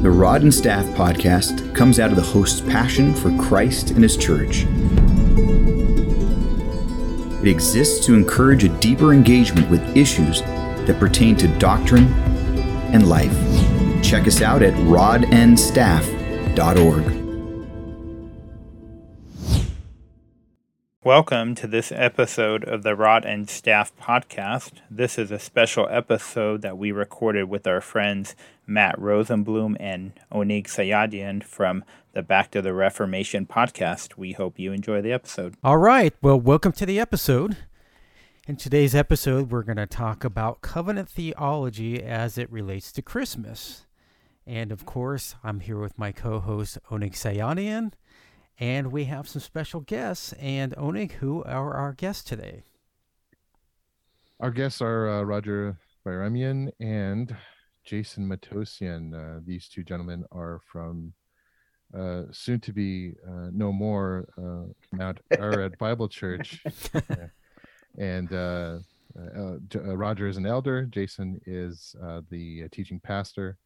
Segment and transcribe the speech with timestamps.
[0.00, 4.16] The Rod and Staff podcast comes out of the host's passion for Christ and his
[4.16, 4.64] church.
[7.42, 12.06] It exists to encourage a deeper engagement with issues that pertain to doctrine
[12.94, 13.36] and life.
[14.02, 17.20] Check us out at rodandstaff.org.
[21.02, 24.72] Welcome to this episode of the Rod and Staff podcast.
[24.90, 28.36] This is a special episode that we recorded with our friends
[28.70, 34.16] Matt Rosenblum and Onnig Sayadian from the Back to the Reformation podcast.
[34.16, 35.56] We hope you enjoy the episode.
[35.64, 36.14] All right.
[36.22, 37.56] Well, welcome to the episode.
[38.46, 43.86] In today's episode, we're going to talk about covenant theology as it relates to Christmas.
[44.46, 47.92] And of course, I'm here with my co host, Onnig Sayadian.
[48.60, 50.32] And we have some special guests.
[50.34, 52.62] And Onnig, who are our guests today?
[54.38, 57.36] Our guests are uh, Roger Bayramian and
[57.90, 59.12] Jason Matosian.
[59.12, 61.12] Uh, these two gentlemen are from
[61.92, 66.62] uh, soon to be uh, no more uh, Mount Arad Bible Church.
[67.98, 68.78] and uh,
[69.74, 71.96] Roger is an elder, Jason is
[72.30, 73.58] the teaching pastor.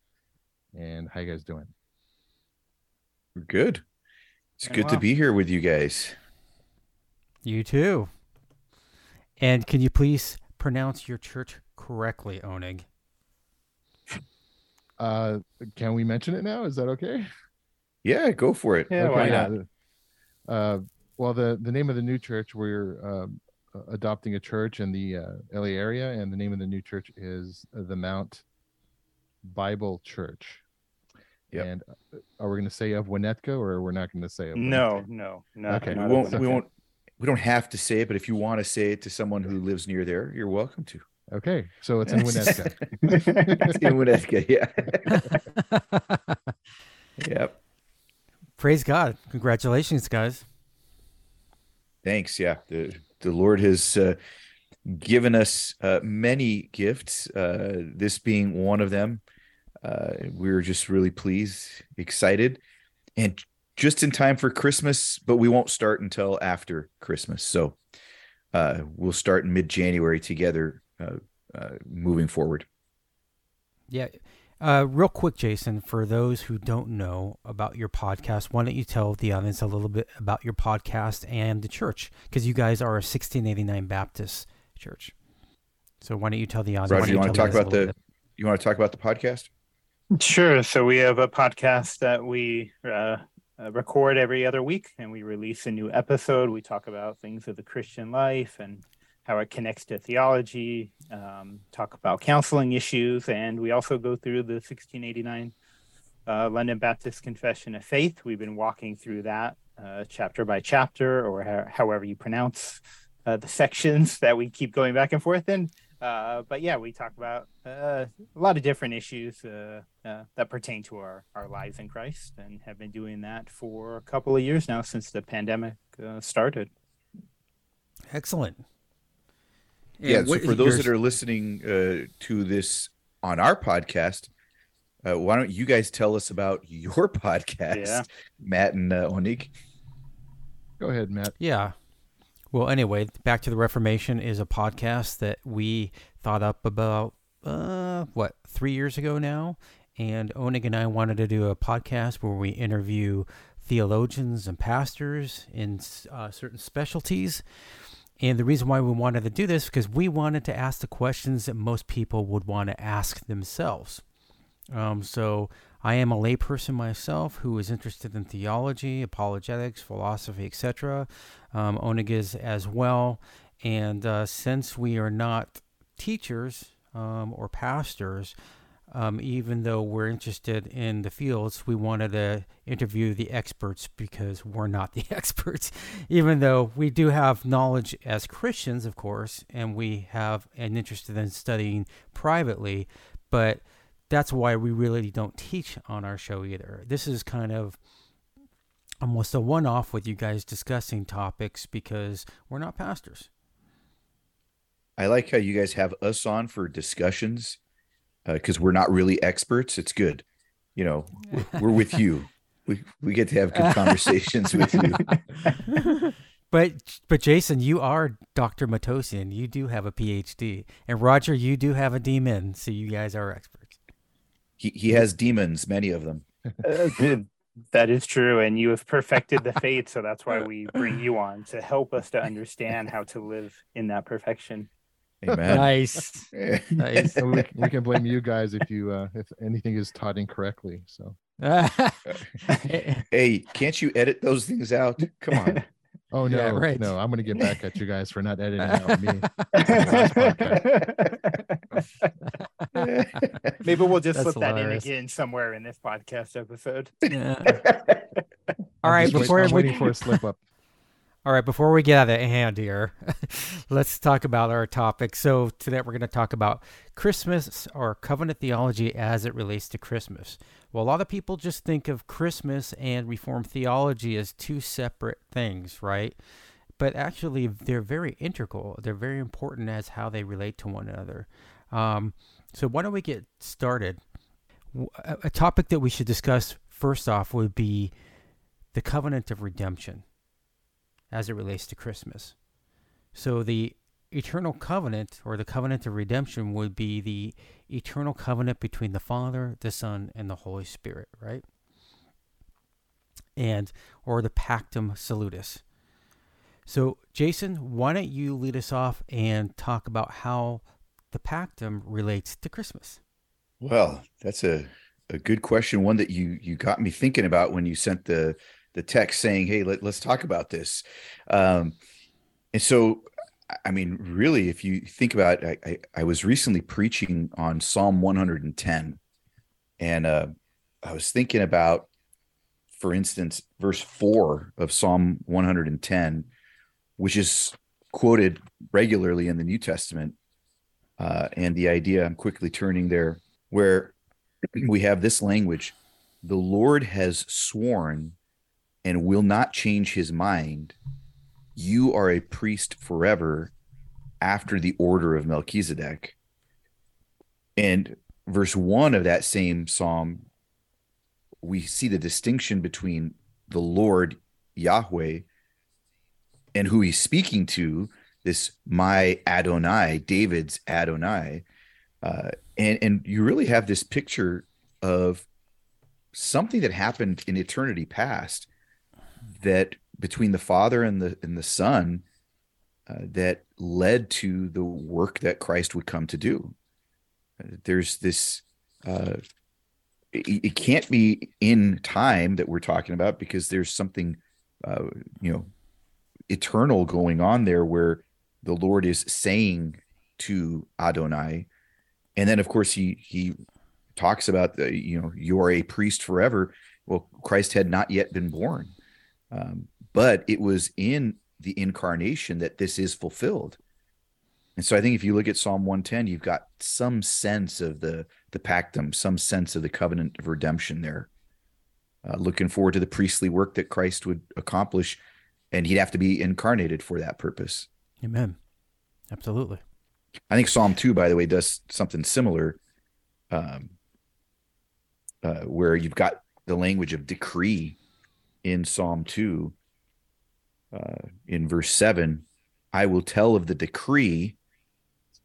[0.72, 1.66] And how you guys doing?
[3.36, 3.82] We're good.
[4.56, 6.14] It's good to be here with you guys.
[7.42, 8.08] You too.
[9.38, 12.84] And can you please pronounce your church correctly, Onnig?
[14.98, 15.38] Uh,
[15.76, 16.64] can we mention it now?
[16.64, 17.26] Is that okay?
[18.02, 18.88] Yeah, go for it.
[18.90, 19.14] Yeah, okay.
[19.14, 19.50] why not?
[20.46, 20.78] Uh,
[21.16, 23.40] well, the the name of the new church we're um,
[23.88, 27.10] adopting a church in the uh, LA area, and the name of the new church
[27.16, 28.42] is the Mount
[29.42, 30.60] Bible Church.
[31.52, 31.66] Yep.
[31.66, 34.50] And uh, are we going to say of Winnetka or we're not going to say
[34.50, 35.68] of No, no, no.
[35.70, 35.94] Okay.
[35.94, 36.66] We won't, we won't,
[37.18, 39.44] we don't have to say it, but if you want to say it to someone
[39.44, 41.00] who lives near there, you're welcome to.
[41.32, 41.68] Okay.
[41.80, 42.74] So it's in Winnetka.
[43.02, 44.48] it's in Winnetka.
[44.48, 46.34] Yeah.
[47.28, 47.60] yep.
[48.56, 49.16] Praise God.
[49.30, 50.44] Congratulations, guys.
[52.04, 52.38] Thanks.
[52.38, 52.56] Yeah.
[52.68, 54.14] The, the Lord has uh,
[54.98, 59.22] given us uh, many gifts, uh, this being one of them
[59.84, 61.68] uh, we are just really pleased,
[61.98, 62.58] excited,
[63.16, 63.38] and
[63.76, 65.18] just in time for Christmas.
[65.18, 67.76] But we won't start until after Christmas, so
[68.54, 70.82] uh, we'll start in mid January together,
[71.86, 72.66] moving forward.
[73.88, 74.08] Yeah.
[74.60, 78.84] Uh, real quick, Jason, for those who don't know about your podcast, why don't you
[78.84, 82.10] tell the audience a little bit about your podcast and the church?
[82.24, 84.46] Because you guys are a 1689 Baptist
[84.78, 85.12] church.
[86.00, 86.92] So why don't you tell the audience?
[86.92, 87.86] Roger, you, you want to talk about the?
[87.86, 87.96] Bit?
[88.36, 89.48] You want to talk about the podcast?
[90.20, 90.62] Sure.
[90.62, 93.16] So we have a podcast that we uh,
[93.58, 96.50] uh, record every other week, and we release a new episode.
[96.50, 98.84] We talk about things of the Christian life and
[99.24, 100.92] how it connects to theology.
[101.10, 105.52] Um, talk about counseling issues, and we also go through the 1689
[106.26, 108.24] uh, London Baptist Confession of Faith.
[108.24, 112.80] We've been walking through that uh, chapter by chapter, or however you pronounce
[113.26, 115.70] uh, the sections that we keep going back and forth in.
[116.00, 118.04] Uh, but yeah, we talk about uh,
[118.36, 122.60] a lot of different issues uh, that pertain to our, our lives in Christ and
[122.66, 125.74] have been doing that for a couple of years now since the pandemic
[126.20, 126.68] started.
[128.12, 128.66] Excellent.
[129.98, 132.90] Yeah, so for those that are listening to this
[133.22, 134.28] on our podcast,
[135.02, 138.02] why don't you guys tell us about your podcast, yeah.
[138.40, 139.48] Matt and Onnig?
[140.78, 141.34] Go ahead, Matt.
[141.38, 141.72] Yeah.
[142.54, 145.90] Well, anyway, Back to the Reformation is a podcast that we
[146.22, 149.58] thought up about, uh, what, three years ago now.
[149.98, 153.24] And Onnig and I wanted to do a podcast where we interview
[153.60, 155.80] theologians and pastors in
[156.12, 157.42] uh, certain specialties.
[158.20, 160.86] And the reason why we wanted to do this because we wanted to ask the
[160.86, 164.02] questions that most people would want to ask themselves.
[164.72, 165.50] Um, so
[165.82, 171.06] I am a layperson myself who is interested in theology, apologetics, philosophy, etc.
[171.52, 171.78] Um,
[172.34, 173.20] as well.
[173.62, 175.60] And uh, since we are not
[175.98, 178.34] teachers um, or pastors,
[178.94, 184.44] um, even though we're interested in the fields, we wanted to interview the experts because
[184.44, 185.72] we're not the experts.
[186.08, 191.10] even though we do have knowledge as Christians, of course, and we have an interest
[191.10, 192.86] in studying privately,
[193.30, 193.60] but
[194.08, 196.84] that's why we really don't teach on our show either.
[196.86, 197.76] This is kind of
[199.00, 203.28] almost a one off with you guys discussing topics because we're not pastors.
[204.96, 207.58] I like how you guys have us on for discussions
[208.26, 209.78] because uh, we're not really experts.
[209.78, 210.24] It's good.
[210.74, 212.26] You know, we're, we're with you.
[212.66, 216.14] We, we get to have good conversations with you.
[216.54, 216.74] But
[217.08, 218.68] but Jason, you are Dr.
[218.68, 219.34] Matosian.
[219.34, 222.54] You do have a PhD, and Roger, you do have a demon.
[222.54, 223.76] So you guys are experts.
[224.56, 226.26] he he has demons, many of them.
[226.64, 226.90] Uh,
[227.72, 231.18] that is true, and you have perfected the faith, so that's why we bring you
[231.18, 234.68] on to help us to understand how to live in that perfection.
[235.28, 235.56] Amen.
[235.56, 236.26] Nice.
[236.70, 237.14] nice.
[237.14, 240.82] So we, we can blame you guys if you uh, if anything is taught incorrectly.
[240.86, 241.14] So
[243.10, 245.00] hey, can't you edit those things out?
[245.20, 245.64] Come on.
[246.12, 246.78] oh no, Yeah, right.
[246.78, 249.20] no, I'm gonna get back at you guys for not editing out me.
[253.64, 256.90] Maybe we'll just That's slip that in again somewhere in this podcast episode.
[257.02, 257.36] Yeah.
[258.82, 260.36] All right, Just wait- before I'm we, waiting for a slip up.
[261.26, 262.92] All right, before we get out of hand here,
[263.70, 265.16] let's talk about our topic.
[265.16, 266.62] So today we're going to talk about
[266.96, 270.36] Christmas or covenant theology as it relates to Christmas.
[270.70, 275.16] Well, a lot of people just think of Christmas and Reformed theology as two separate
[275.32, 276.14] things, right?
[276.76, 278.78] But actually, they're very integral.
[278.82, 281.26] They're very important as how they relate to one another.
[281.72, 282.12] Um,
[282.52, 283.96] so why don't we get started?
[285.06, 287.92] A topic that we should discuss first off would be
[288.74, 290.02] the covenant of redemption
[291.14, 292.34] as it relates to Christmas.
[293.14, 293.74] So the
[294.10, 297.32] eternal covenant or the covenant of redemption would be the
[297.70, 301.44] eternal covenant between the Father, the Son, and the Holy Spirit, right?
[303.36, 303.72] And
[304.04, 305.62] or the pactum salutis.
[306.66, 310.62] So Jason, why don't you lead us off and talk about how
[311.12, 312.98] the pactum relates to Christmas?
[313.60, 314.66] Well, that's a,
[315.10, 315.84] a good question.
[315.84, 318.34] One that you you got me thinking about when you sent the
[318.74, 320.82] the text saying, "Hey, let, let's talk about this."
[321.28, 321.72] Um,
[322.52, 323.02] and so,
[323.50, 327.30] I- I mean, really, if you think about, it, I, I I was recently preaching
[327.36, 328.98] on Psalm 110,
[329.80, 330.26] and uh,
[330.82, 331.88] I was thinking about,
[332.78, 336.24] for instance, verse four of Psalm 110,
[336.96, 337.52] which is
[337.92, 338.40] quoted
[338.72, 340.14] regularly in the New Testament,
[340.98, 342.04] uh, and the idea.
[342.04, 343.18] I'm quickly turning there
[343.50, 343.94] where
[344.68, 345.74] we have this language
[346.24, 348.12] the Lord has sworn
[348.84, 350.74] and will not change his mind.
[351.54, 353.50] You are a priest forever
[354.20, 356.16] after the order of Melchizedek.
[357.56, 360.26] And verse one of that same psalm,
[361.40, 363.14] we see the distinction between
[363.48, 364.16] the Lord
[364.54, 365.20] Yahweh
[366.54, 367.88] and who he's speaking to,
[368.24, 371.44] this my Adonai, David's Adonai.
[372.02, 374.46] Uh, and and you really have this picture
[374.82, 375.26] of
[376.12, 378.46] something that happened in eternity past
[379.44, 382.02] that between the father and the and the son
[382.88, 386.54] uh, that led to the work that Christ would come to do.
[387.64, 388.42] There's this
[388.86, 389.16] uh
[390.12, 394.16] it, it can't be in time that we're talking about because there's something
[394.64, 394.84] uh
[395.20, 395.46] you know
[396.28, 398.04] eternal going on there where
[398.42, 399.76] the Lord is saying
[400.18, 401.46] to Adonai.
[402.16, 403.34] And then of course he he
[403.96, 406.52] talks about the you know you're a priest forever.
[406.86, 408.68] Well christ had not yet been born
[409.34, 413.58] um, but it was in the incarnation that this is fulfilled
[414.56, 417.80] and so i think if you look at psalm 110 you've got some sense of
[417.80, 421.08] the the pactum some sense of the covenant of redemption there
[422.08, 424.98] uh, looking forward to the priestly work that christ would accomplish
[425.52, 427.68] and he'd have to be incarnated for that purpose
[428.04, 428.36] Amen.
[429.10, 429.58] Absolutely.
[430.30, 432.58] I think Psalm 2, by the way, does something similar,
[433.30, 433.70] um,
[435.22, 437.78] uh, where you've got the language of decree
[438.44, 439.52] in Psalm 2.
[440.72, 442.24] Uh, in verse 7,
[442.72, 444.36] I will tell of the decree.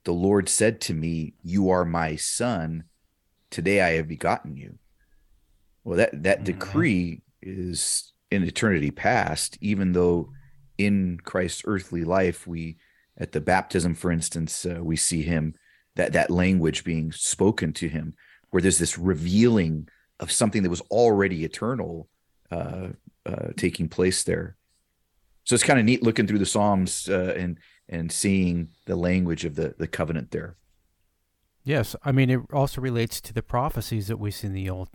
[0.06, 2.86] The Lord said to me, You are my son.
[3.50, 4.80] Today I have begotten you.
[5.84, 6.46] Well, that, that Mhm.
[6.46, 10.32] decree is in eternity past, even though
[10.78, 12.78] in Christ's earthly life, we
[13.18, 15.56] at the baptism, for instance, uh, we see him
[15.96, 18.14] that that language being spoken to him,
[18.52, 22.08] where there's this revealing of something that was already eternal
[22.52, 22.90] uh,
[23.26, 24.56] uh, taking place there.
[25.44, 27.58] So it's kind of neat looking through the Psalms uh, and
[27.88, 30.58] and seeing the language of the the covenant there.
[31.64, 34.90] Yes, I mean it also relates to the prophecies that we see in the Old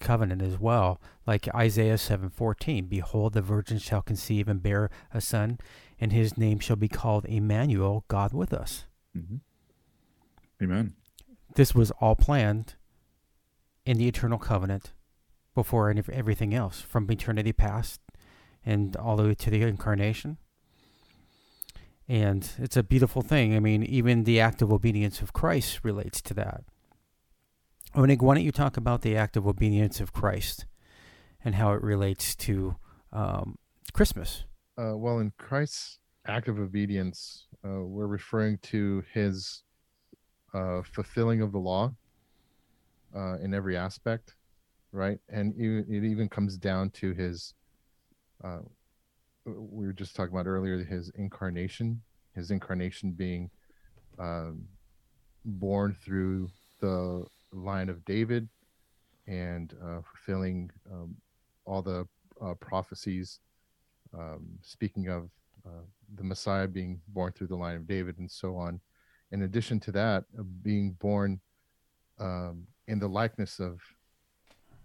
[0.00, 2.86] Covenant as well, like Isaiah seven fourteen.
[2.86, 5.58] Behold, the virgin shall conceive and bear a son,
[6.00, 8.86] and his name shall be called Emmanuel, God with us.
[9.16, 9.40] Mhm.
[10.60, 10.94] Amen.
[11.54, 12.74] This was all planned
[13.84, 14.92] in the eternal covenant
[15.56, 18.00] before any, everything else, from eternity past
[18.64, 20.38] and all the way to the incarnation.
[22.08, 23.56] And it's a beautiful thing.
[23.56, 26.62] I mean, even the act of obedience of Christ relates to that.
[27.94, 30.66] Onnig, why don't you talk about the act of obedience of Christ
[31.44, 32.76] and how it relates to
[33.12, 33.58] um,
[33.92, 34.44] Christmas?
[34.78, 39.64] Uh, well, in Christ's act of obedience, uh, we're referring to his
[40.54, 41.94] uh, fulfilling of the law.
[43.16, 44.35] uh, in every aspect,
[44.96, 45.18] right?
[45.28, 47.54] And it, even comes down to his.
[48.42, 48.60] Uh,
[49.44, 52.02] we were just talking about earlier his incarnation,
[52.34, 53.50] his incarnation being
[54.18, 54.64] um,
[55.44, 56.48] born through
[56.80, 58.48] the line of David
[59.26, 61.14] and uh, fulfilling um,
[61.64, 62.06] all the
[62.42, 63.40] uh, prophecies,
[64.18, 65.30] um, speaking of
[65.66, 65.84] uh,
[66.16, 68.80] the Messiah being born through the line of David and so on.
[69.32, 71.40] In addition to that, uh, being born
[72.18, 73.80] um, in the likeness of,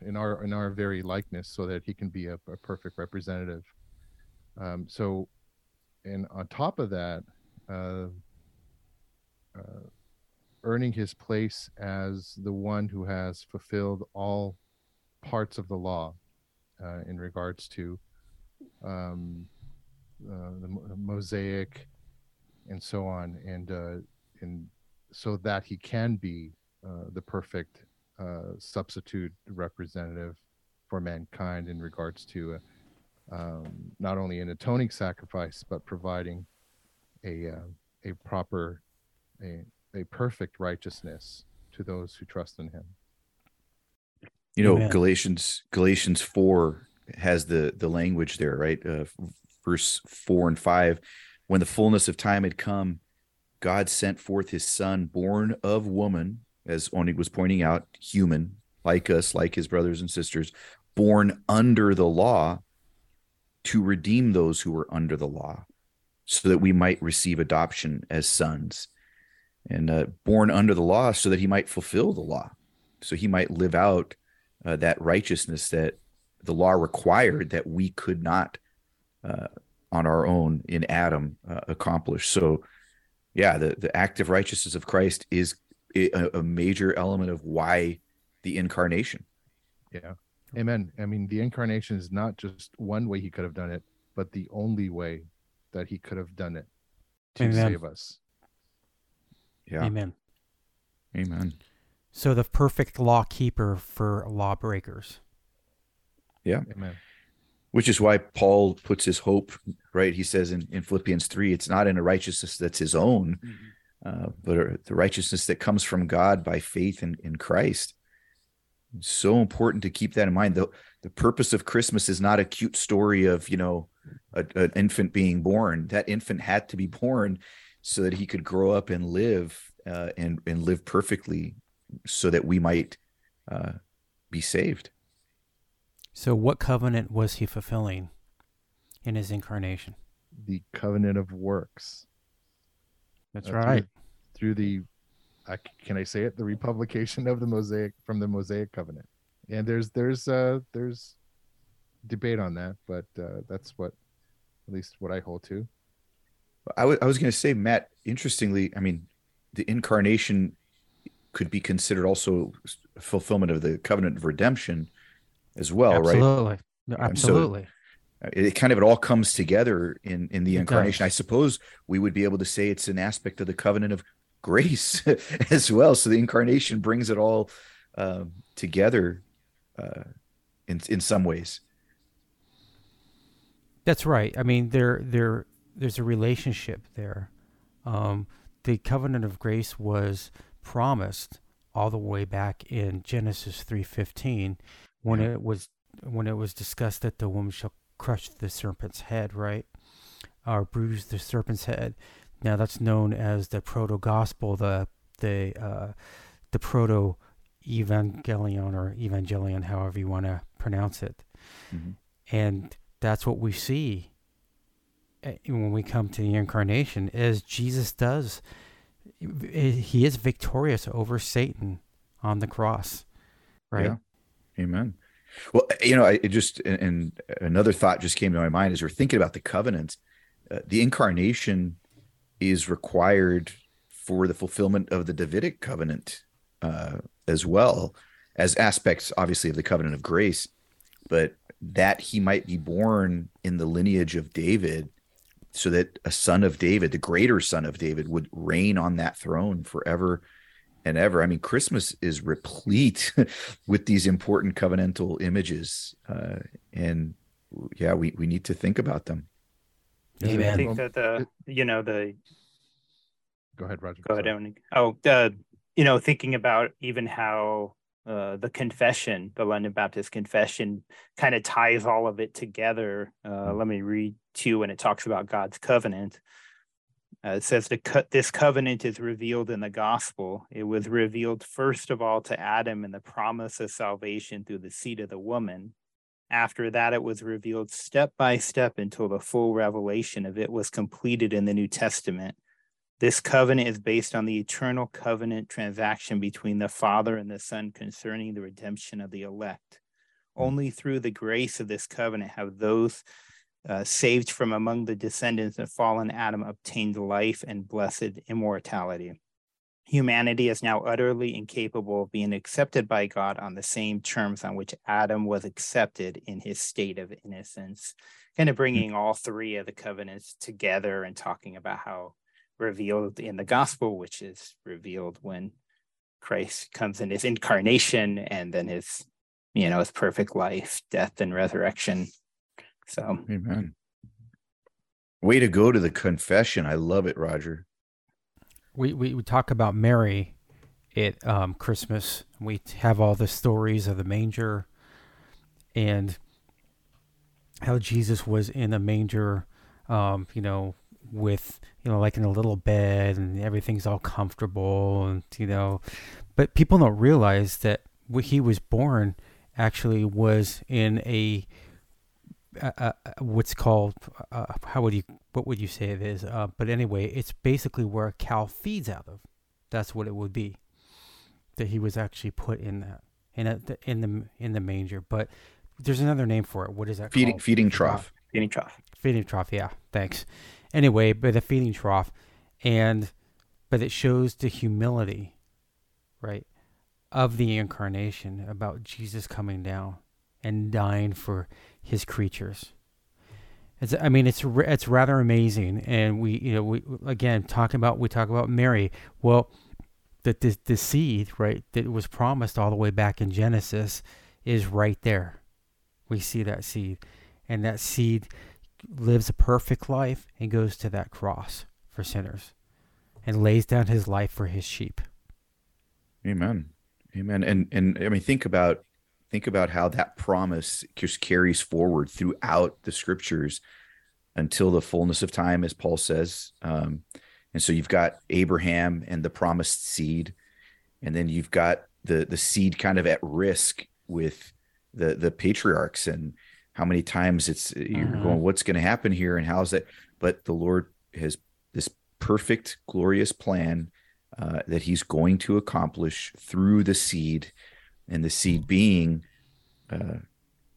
[0.05, 3.63] in our in our very likeness, so that he can be a, a perfect representative.
[4.59, 5.27] Um, so,
[6.05, 7.23] and on top of that,
[7.69, 8.07] uh,
[9.57, 9.83] uh,
[10.63, 14.57] earning his place as the one who has fulfilled all
[15.21, 16.13] parts of the law
[16.83, 17.99] uh, in regards to
[18.83, 19.45] um,
[20.29, 21.87] uh, the Mosaic
[22.69, 23.95] and so on, and uh,
[24.41, 24.67] and
[25.11, 26.51] so that he can be
[26.85, 27.83] uh, the perfect
[28.21, 30.35] uh, substitute representative
[30.87, 33.65] for mankind in regards to uh, um,
[33.99, 36.45] not only an atoning sacrifice but providing
[37.25, 37.51] a
[38.03, 38.81] a proper
[39.43, 39.61] a,
[39.95, 42.83] a perfect righteousness to those who trust in him
[44.55, 44.89] you know Amen.
[44.89, 46.87] galatians galatians 4
[47.17, 49.05] has the the language there right uh,
[49.65, 50.99] verse 4 and 5
[51.47, 52.99] when the fullness of time had come
[53.61, 59.09] god sent forth his son born of woman as onnig was pointing out human like
[59.09, 60.51] us like his brothers and sisters
[60.95, 62.59] born under the law
[63.63, 65.65] to redeem those who were under the law
[66.25, 68.87] so that we might receive adoption as sons.
[69.69, 72.51] And uh, born under the law so that he might fulfill the law
[73.01, 74.15] so he might live out
[74.65, 75.99] uh, that righteousness that
[76.43, 78.57] the law required that we could not
[79.23, 79.47] uh,
[79.91, 82.27] on our own in adam uh, accomplish.
[82.27, 82.63] So
[83.33, 85.55] yeah the, the active righteousness of christ is
[85.95, 87.99] a, a major element of why
[88.43, 89.25] the incarnation
[89.91, 90.13] yeah
[90.57, 93.83] amen i mean the incarnation is not just one way he could have done it
[94.15, 95.23] but the only way
[95.71, 96.65] that he could have done it
[97.35, 97.71] to amen.
[97.71, 98.19] save us
[99.71, 99.83] yeah.
[99.83, 100.13] Amen.
[101.15, 101.53] Amen.
[102.11, 105.21] So the perfect law keeper for lawbreakers.
[106.43, 106.61] Yeah.
[106.75, 106.97] Amen.
[107.71, 109.53] Which is why Paul puts his hope,
[109.93, 110.13] right?
[110.13, 113.53] He says in, in Philippians 3, it's not in a righteousness that's his own, mm-hmm.
[114.05, 117.93] Uh, but the righteousness that comes from God by faith in, in Christ.
[118.97, 120.55] It's so important to keep that in mind.
[120.55, 120.69] The,
[121.01, 123.87] the purpose of Christmas is not a cute story of, you know,
[124.33, 125.87] a, an infant being born.
[125.87, 127.39] That infant had to be born
[127.81, 131.55] so that he could grow up and live uh, and and live perfectly,
[132.05, 132.97] so that we might
[133.51, 133.73] uh,
[134.29, 134.91] be saved.
[136.13, 138.09] So, what covenant was he fulfilling
[139.03, 139.95] in his incarnation?
[140.45, 142.05] The covenant of works.
[143.33, 143.85] That's uh, right.
[144.33, 144.81] Through, through the,
[145.47, 146.37] uh, can I say it?
[146.37, 149.07] The republication of the Mosaic from the Mosaic covenant.
[149.49, 151.15] And there's there's uh there's
[152.07, 153.93] debate on that, but uh, that's what
[154.67, 155.67] at least what I hold to.
[156.77, 159.07] I, w- I was I was going to say, Matt, interestingly, I mean,
[159.53, 160.55] the incarnation
[161.33, 162.53] could be considered also
[162.99, 164.89] fulfillment of the covenant of redemption
[165.57, 166.51] as well, absolutely.
[166.51, 166.59] right?
[166.87, 167.63] No, absolutely.
[167.63, 167.69] So
[168.33, 171.03] it kind of it all comes together in in the it incarnation.
[171.03, 171.13] Does.
[171.13, 174.03] I suppose we would be able to say it's an aspect of the covenant of
[174.41, 175.05] grace
[175.49, 175.95] as well.
[175.95, 177.49] So the incarnation brings it all
[177.97, 179.23] um, together
[179.77, 180.03] uh,
[180.67, 181.61] in in some ways.
[183.85, 184.33] That's right.
[184.37, 187.31] I mean, there there there's a relationship there.
[187.85, 188.27] Um,
[188.63, 191.39] the covenant of grace was promised
[191.73, 194.57] all the way back in Genesis 3:15
[195.01, 195.33] when yeah.
[195.33, 195.69] it was
[196.03, 199.65] when it was discussed that the woman shall crush the serpent's head, right?
[200.45, 201.95] Or bruise the serpent's head.
[202.43, 204.87] Now that's known as the proto gospel, the
[205.19, 205.93] the uh,
[206.51, 207.15] the proto
[207.67, 211.23] evangelion or evangelion, however you want to pronounce it.
[211.73, 211.91] Mm-hmm.
[212.35, 214.11] And that's what we see
[215.23, 218.41] Eh, when we come to the incarnation is Jesus does
[219.19, 221.79] he is victorious over Satan
[222.23, 223.05] on the cross
[223.69, 223.95] right yeah.
[224.63, 224.95] amen
[225.53, 228.81] well eh, you know I just and another thought just came to my mind as
[228.81, 229.97] we're thinking about the covenant
[230.49, 231.77] uh, the incarnation
[232.39, 233.51] is required
[233.89, 236.23] for the fulfillment of the Davidic covenant
[236.61, 236.97] uh,
[237.27, 237.95] as well
[238.35, 240.47] as aspects obviously of the covenant of grace
[241.09, 244.89] but that he might be born in the lineage of David
[245.51, 249.17] so that a son of David, the greater son of David, would reign on that
[249.17, 250.21] throne forever
[250.85, 251.21] and ever.
[251.21, 253.13] I mean, Christmas is replete
[253.67, 256.39] with these important covenantal images, uh,
[256.73, 257.15] and
[257.75, 259.27] yeah, we we need to think about them.
[260.23, 260.53] Amen.
[260.53, 262.15] I think that the you know the
[263.55, 264.01] go ahead, Roger.
[264.07, 264.55] Go ahead, Owen.
[264.73, 265.29] Oh, uh,
[265.75, 270.83] you know, thinking about even how uh, the confession, the London Baptist Confession,
[271.17, 273.13] kind of ties all of it together.
[273.23, 276.19] Uh, let me read to you when it talks about God's covenant.
[277.25, 280.47] Uh, it says the co- this covenant is revealed in the gospel.
[280.49, 284.71] It was revealed first of all to Adam in the promise of salvation through the
[284.71, 285.73] seed of the woman.
[286.31, 290.69] After that, it was revealed step by step until the full revelation of it was
[290.69, 292.35] completed in the New Testament.
[293.01, 297.71] This covenant is based on the eternal covenant transaction between the Father and the Son
[297.71, 299.79] concerning the redemption of the elect.
[300.35, 303.03] Only through the grace of this covenant have those
[303.67, 309.19] uh, saved from among the descendants of fallen Adam obtained life and blessed immortality.
[309.85, 314.55] Humanity is now utterly incapable of being accepted by God on the same terms on
[314.55, 317.93] which Adam was accepted in his state of innocence.
[318.37, 322.13] Kind of bringing all three of the covenants together and talking about how
[322.57, 325.51] revealed in the gospel, which is revealed when
[326.21, 329.05] Christ comes in his incarnation and then his,
[329.53, 332.07] you know, his perfect life, death, and resurrection
[332.91, 333.73] so, amen.
[335.21, 336.65] Way to go to the confession.
[336.65, 337.65] I love it, Roger.
[338.75, 340.35] We we, we talk about Mary
[340.95, 342.25] at um, Christmas.
[342.39, 344.67] We have all the stories of the manger
[345.73, 346.17] and
[347.61, 349.45] how Jesus was in a manger,
[349.87, 350.75] um, you know,
[351.11, 355.79] with you know like in a little bed and everything's all comfortable and you know,
[356.35, 357.83] but people don't realize that
[358.21, 359.15] he was born
[359.57, 361.47] actually was in a
[362.59, 363.93] uh, uh, what's called
[364.31, 365.03] uh, how would you
[365.33, 366.23] what would you say it is?
[366.23, 369.19] Uh, but anyway, it's basically where a cow feeds out of.
[369.69, 370.57] That's what it would be.
[371.55, 373.01] That he was actually put in that
[373.35, 375.01] in a, in the in the manger.
[375.01, 375.29] But
[375.79, 376.73] there's another name for it.
[376.73, 377.13] What is that?
[377.13, 377.43] Feeding called?
[377.43, 378.13] feeding trough.
[378.31, 378.81] Feeding trough.
[378.97, 379.49] Feeding trough.
[379.51, 379.69] Yeah.
[379.91, 380.25] Thanks.
[380.73, 382.11] Anyway, but the feeding trough,
[382.63, 383.11] and
[383.69, 385.35] but it shows the humility,
[386.21, 386.45] right,
[387.11, 389.97] of the incarnation about Jesus coming down
[390.43, 391.47] and dying for
[391.81, 392.73] his creatures.
[393.79, 397.97] It's, I mean, it's it's rather amazing, and we, you know, we again talking about
[397.97, 398.91] we talk about Mary.
[399.21, 399.49] Well,
[400.23, 404.03] that the the seed, right, that was promised all the way back in Genesis,
[404.45, 405.41] is right there.
[406.09, 406.99] We see that seed,
[407.49, 408.27] and that seed
[408.87, 412.53] lives a perfect life and goes to that cross for sinners,
[413.25, 415.01] and lays down his life for his sheep.
[416.25, 416.69] Amen.
[417.17, 417.43] Amen.
[417.43, 418.83] And and I mean, think about
[419.31, 423.61] think about how that promise just carries forward throughout the scriptures
[424.35, 426.51] until the fullness of time, as Paul says.
[426.61, 427.03] Um,
[427.53, 430.33] and so you've got Abraham and the promised seed,
[431.01, 434.53] and then you've got the the seed kind of at risk with
[434.93, 436.33] the the patriarchs and
[436.73, 438.23] how many times it's you're uh-huh.
[438.23, 439.85] going, what's going to happen here, and how's that?
[440.19, 441.37] But the Lord has
[441.73, 441.89] this
[442.19, 443.91] perfect, glorious plan
[444.37, 447.51] uh, that He's going to accomplish through the seed
[448.11, 449.23] and the seed being
[449.89, 450.19] uh,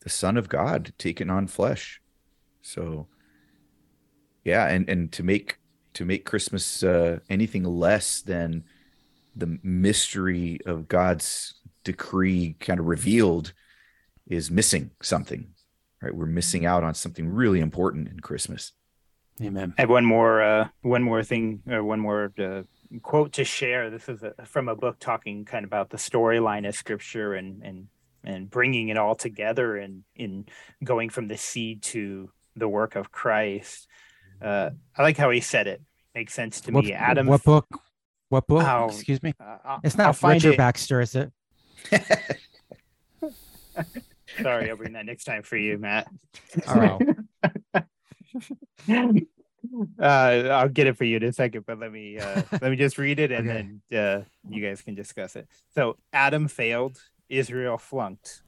[0.01, 2.01] the Son of God taken on flesh.
[2.63, 3.09] So,
[4.45, 5.59] yeah, and and to make
[5.95, 8.65] to make Christmas uh, anything less than
[9.37, 13.53] the mystery of God's decree kind of revealed
[14.27, 15.49] is missing something.
[16.01, 18.73] Right, we're missing out on something really important in Christmas.
[19.43, 19.75] Amen.
[19.77, 22.63] I have one more uh, one more thing, or one more uh,
[23.03, 23.91] quote to share.
[23.91, 27.63] This is a, from a book talking kind of about the storyline of Scripture and
[27.63, 27.89] and
[28.25, 30.47] and bringing it all together and in
[30.83, 33.87] going from the seed to the work of Christ.
[34.41, 35.83] Uh, I like how he said it.
[36.15, 36.93] Makes sense to what, me.
[36.93, 37.67] Adam, what book?
[38.29, 38.65] What book?
[38.67, 39.35] Oh, Excuse me.
[39.39, 40.59] Uh, it's not Richard it.
[40.59, 41.33] Baxter, is it?
[44.43, 46.09] Sorry, I'll bring that next time for you, Matt.
[46.67, 47.01] All
[47.75, 49.25] right.
[50.01, 52.77] uh, I'll get it for you in a second, but let me uh, let me
[52.77, 53.69] just read it and okay.
[53.91, 55.49] then uh, you guys can discuss it.
[55.75, 58.43] So Adam failed, Israel flunked,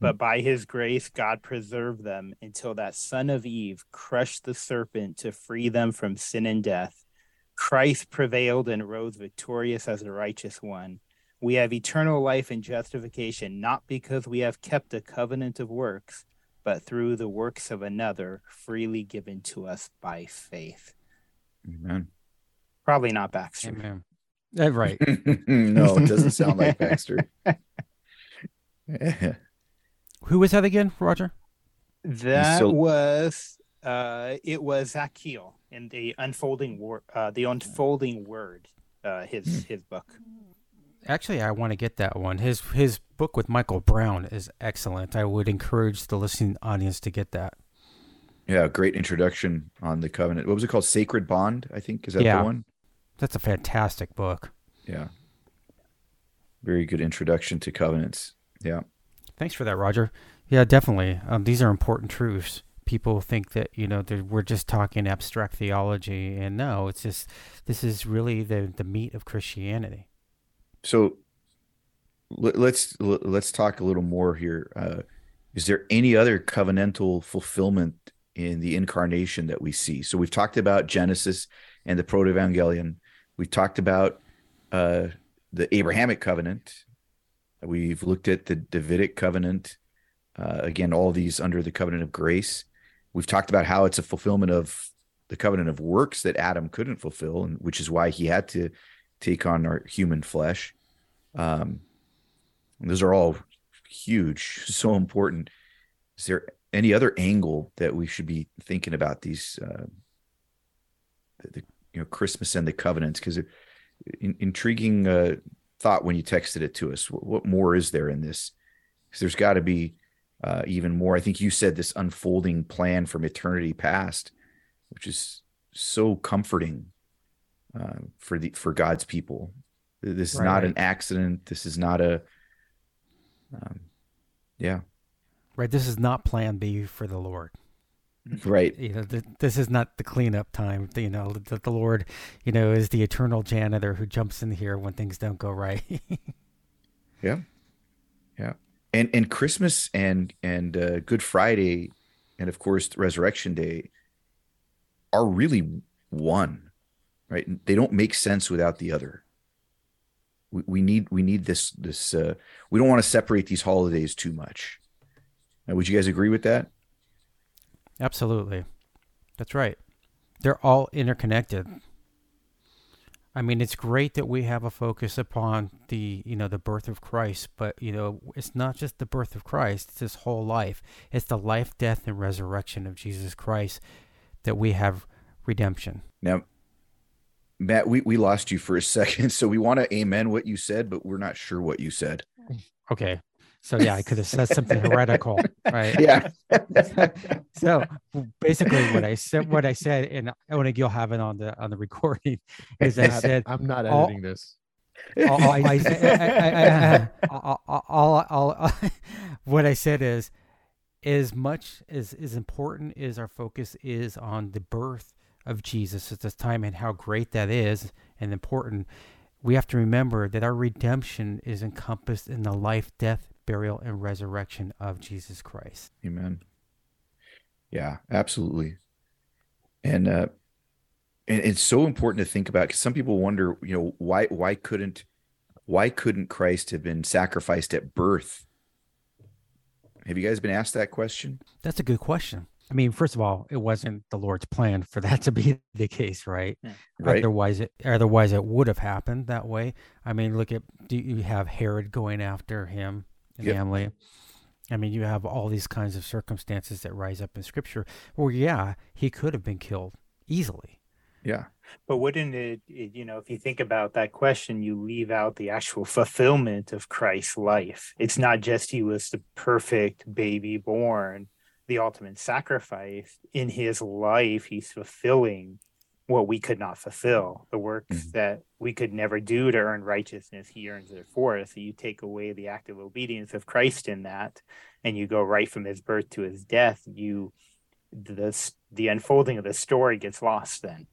[0.00, 0.18] but hmm.
[0.18, 5.32] by his grace, God preserved them until that son of Eve crushed the serpent to
[5.32, 7.04] free them from sin and death.
[7.56, 11.00] Christ prevailed and rose victorious as the righteous one.
[11.40, 16.24] We have eternal life and justification, not because we have kept a covenant of works,
[16.68, 20.92] but through the works of another freely given to us by faith.
[21.66, 22.08] Amen.
[22.84, 23.70] Probably not Baxter.
[23.70, 24.04] Amen.
[24.60, 24.98] Uh, right.
[25.48, 27.30] no, it doesn't sound like Baxter.
[30.24, 31.32] Who was that again, Roger?
[32.04, 32.74] That still...
[32.74, 38.68] was uh it was Zach Keele in the unfolding word uh the unfolding word,
[39.02, 39.72] uh his hmm.
[39.72, 40.04] his book.
[41.08, 42.38] Actually, I want to get that one.
[42.38, 45.16] His his book with Michael Brown is excellent.
[45.16, 47.54] I would encourage the listening audience to get that.
[48.46, 50.46] Yeah, great introduction on the covenant.
[50.46, 50.84] What was it called?
[50.84, 52.06] Sacred Bond, I think.
[52.08, 52.38] Is that yeah.
[52.38, 52.64] the one?
[53.18, 54.52] That's a fantastic book.
[54.86, 55.08] Yeah.
[56.62, 58.34] very good introduction to covenants.
[58.62, 58.80] Yeah.
[59.36, 60.10] Thanks for that, Roger.
[60.48, 61.20] Yeah, definitely.
[61.28, 62.62] Um, these are important truths.
[62.86, 67.28] People think that you know we're just talking abstract theology, and no, it's just
[67.66, 70.07] this is really the the meat of Christianity.
[70.88, 71.18] So
[72.30, 74.72] let's let's talk a little more here.
[74.74, 75.02] Uh,
[75.54, 77.94] is there any other covenantal fulfillment
[78.34, 80.00] in the incarnation that we see?
[80.00, 81.46] So we've talked about Genesis
[81.84, 82.96] and the Proto-Evangelion.
[83.36, 84.22] We've talked about
[84.72, 85.08] uh,
[85.52, 86.72] the Abrahamic covenant.
[87.62, 89.76] We've looked at the Davidic covenant.
[90.38, 92.64] Uh, again, all these under the covenant of grace.
[93.12, 94.88] We've talked about how it's a fulfillment of
[95.28, 98.70] the covenant of works that Adam couldn't fulfill, and which is why he had to
[99.20, 100.74] take on our human flesh.
[101.34, 101.80] Um,
[102.80, 103.36] those are all
[103.88, 105.50] huge, so important.
[106.16, 109.86] Is there any other angle that we should be thinking about these, uh,
[111.42, 111.62] the, the,
[111.92, 113.18] you know, Christmas and the covenants?
[113.20, 113.38] Because
[114.20, 115.36] in, intriguing uh,
[115.80, 117.10] thought when you texted it to us.
[117.10, 118.52] What, what more is there in this?
[119.08, 119.94] Because there's got to be
[120.42, 121.16] uh, even more.
[121.16, 124.32] I think you said this unfolding plan from eternity past,
[124.90, 126.86] which is so comforting
[127.78, 129.52] uh, for the for God's people.
[130.02, 130.44] This is right.
[130.44, 131.46] not an accident.
[131.46, 132.22] This is not a,
[133.52, 133.80] um,
[134.58, 134.80] yeah,
[135.56, 135.70] right.
[135.70, 137.50] This is not Plan B for the Lord.
[138.44, 138.78] Right.
[138.78, 140.90] You know, th- this is not the cleanup time.
[140.94, 142.04] You know, that the Lord,
[142.44, 145.82] you know, is the eternal janitor who jumps in here when things don't go right.
[147.22, 147.38] yeah.
[148.38, 148.52] Yeah.
[148.92, 151.90] And and Christmas and and uh, Good Friday,
[152.38, 153.90] and of course Resurrection Day,
[155.12, 156.70] are really one,
[157.28, 157.46] right?
[157.66, 159.24] They don't make sense without the other.
[160.50, 162.14] We, we need we need this this.
[162.14, 162.34] Uh,
[162.70, 164.80] we don't want to separate these holidays too much.
[165.66, 166.70] Now, would you guys agree with that?
[168.00, 168.64] Absolutely.
[169.36, 169.76] That's right.
[170.40, 171.66] They're all interconnected.
[173.34, 176.88] I mean, it's great that we have a focus upon the, you know, the birth
[176.88, 180.44] of Christ, but you know, it's not just the birth of Christ, it's his whole
[180.44, 180.82] life.
[181.12, 183.80] It's the life, death and resurrection of Jesus Christ
[184.42, 185.06] that we have
[185.46, 186.02] redemption.
[186.20, 186.42] Now,
[187.58, 190.56] Matt, we, we lost you for a second, so we want to amen what you
[190.56, 192.22] said, but we're not sure what you said.
[192.90, 193.20] Okay.
[193.60, 195.38] So yeah, I could have said something heretical,
[195.72, 195.98] right?
[195.98, 196.28] Yeah.
[197.54, 197.84] so
[198.40, 201.60] basically, what I said, what I said, and I think you'll have it on the
[201.60, 202.38] on the recording,
[202.80, 204.56] is I said, "I'm not editing all, this."
[205.28, 207.56] All, I, I, I,
[207.88, 208.72] all, all,
[209.44, 210.30] what I said is,
[211.02, 215.14] as much as as important as our focus is on the birth
[215.48, 218.86] of Jesus at this time and how great that is and important,
[219.42, 224.02] we have to remember that our redemption is encompassed in the life, death, burial, and
[224.02, 225.92] resurrection of Jesus Christ.
[226.04, 226.40] Amen.
[227.70, 228.76] Yeah, absolutely.
[229.84, 230.26] And uh,
[231.26, 234.54] and it's so important to think about because some people wonder, you know, why why
[234.54, 235.04] couldn't
[235.66, 238.46] why couldn't Christ have been sacrificed at birth?
[240.06, 241.40] Have you guys been asked that question?
[241.62, 242.46] That's a good question.
[242.70, 245.88] I mean, first of all, it wasn't the Lord's plan for that to be the
[245.88, 246.58] case, right?
[246.62, 246.72] Yeah.
[247.00, 247.18] Right.
[247.18, 249.74] Otherwise, it otherwise it would have happened that way.
[250.04, 253.04] I mean, look at do you have Herod going after him
[253.38, 253.56] yep.
[253.56, 253.90] family.
[254.70, 258.30] I mean, you have all these kinds of circumstances that rise up in scripture Well,
[258.30, 259.94] yeah, he could have been killed
[260.26, 260.80] easily.
[261.24, 261.46] Yeah.
[261.86, 265.36] But wouldn't it, it, you know, if you think about that question, you leave out
[265.36, 267.94] the actual fulfillment of Christ's life.
[267.98, 271.28] It's not just he was the perfect baby born,
[271.68, 273.18] the ultimate sacrifice.
[273.32, 275.60] In his life, he's fulfilling
[276.08, 278.10] what we could not fulfill, the works mm-hmm.
[278.12, 281.52] that we could never do to earn righteousness, he earns it for us.
[281.52, 284.40] So you take away the active obedience of Christ in that,
[284.82, 287.32] and you go right from his birth to his death, you
[287.92, 290.86] the the unfolding of the story gets lost then.